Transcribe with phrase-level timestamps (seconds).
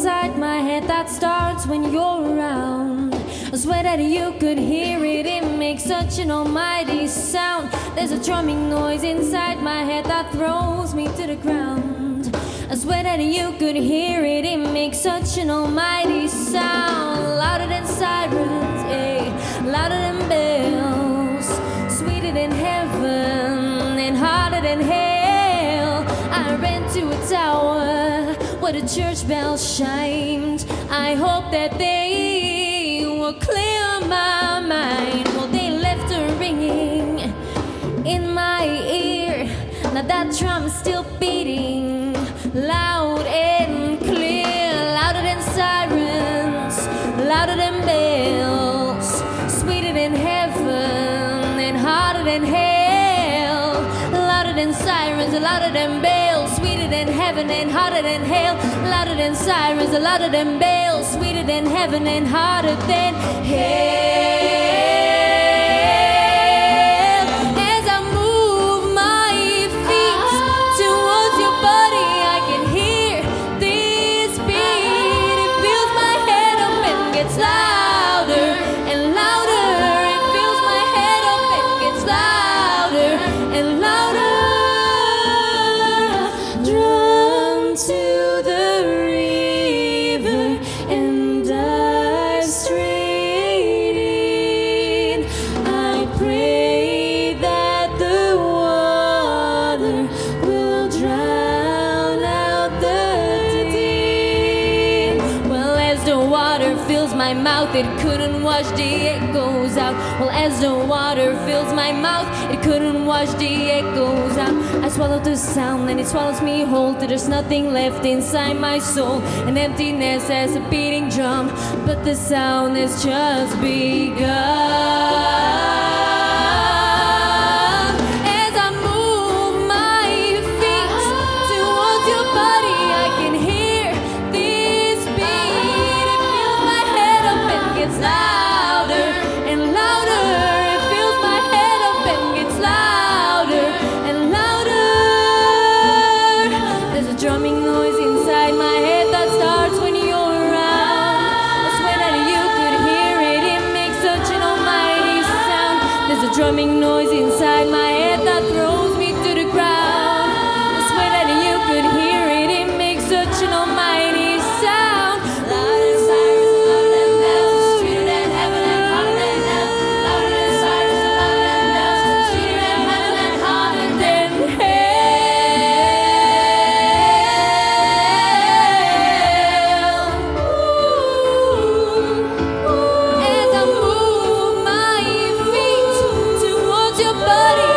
[0.00, 3.14] inside my head that starts when you're around.
[3.52, 7.70] I swear that you could hear it, it makes such an almighty sound.
[7.94, 12.34] There's a drumming noise inside my head that throws me to the ground.
[12.70, 17.36] I swear that you could hear it, it makes such an almighty sound.
[17.36, 19.28] Louder than sirens, eh?
[19.66, 21.46] louder than bells,
[21.94, 26.06] sweeter than heaven and harder than hell.
[26.30, 30.66] I ran to a tower where the church bells chimed.
[30.90, 35.26] I hope that they will clear my mind.
[35.28, 37.20] Well, they left a ringing
[38.04, 39.46] in my ear.
[39.94, 42.12] Now that drum is still beating
[42.54, 46.86] loud and clear, louder than sirens,
[47.26, 49.22] louder than bells,
[49.60, 53.72] sweeter than heaven and harder than hell,
[54.12, 56.59] louder than sirens, louder than bells,
[57.40, 58.54] heaven and harder than hell,
[58.90, 63.99] louder than sirens, louder than bells, sweeter than heaven and harder than hell.
[106.86, 109.94] Fills my mouth, it couldn't wash the echoes out.
[110.20, 114.54] Well, as the water fills my mouth, it couldn't wash the echoes out.
[114.84, 118.78] I swallowed the sound and it swallows me whole till there's nothing left inside my
[118.78, 119.20] soul.
[119.48, 121.48] An emptiness as a beating drum,
[121.86, 124.89] but the sound has just begun.
[187.30, 187.69] somebody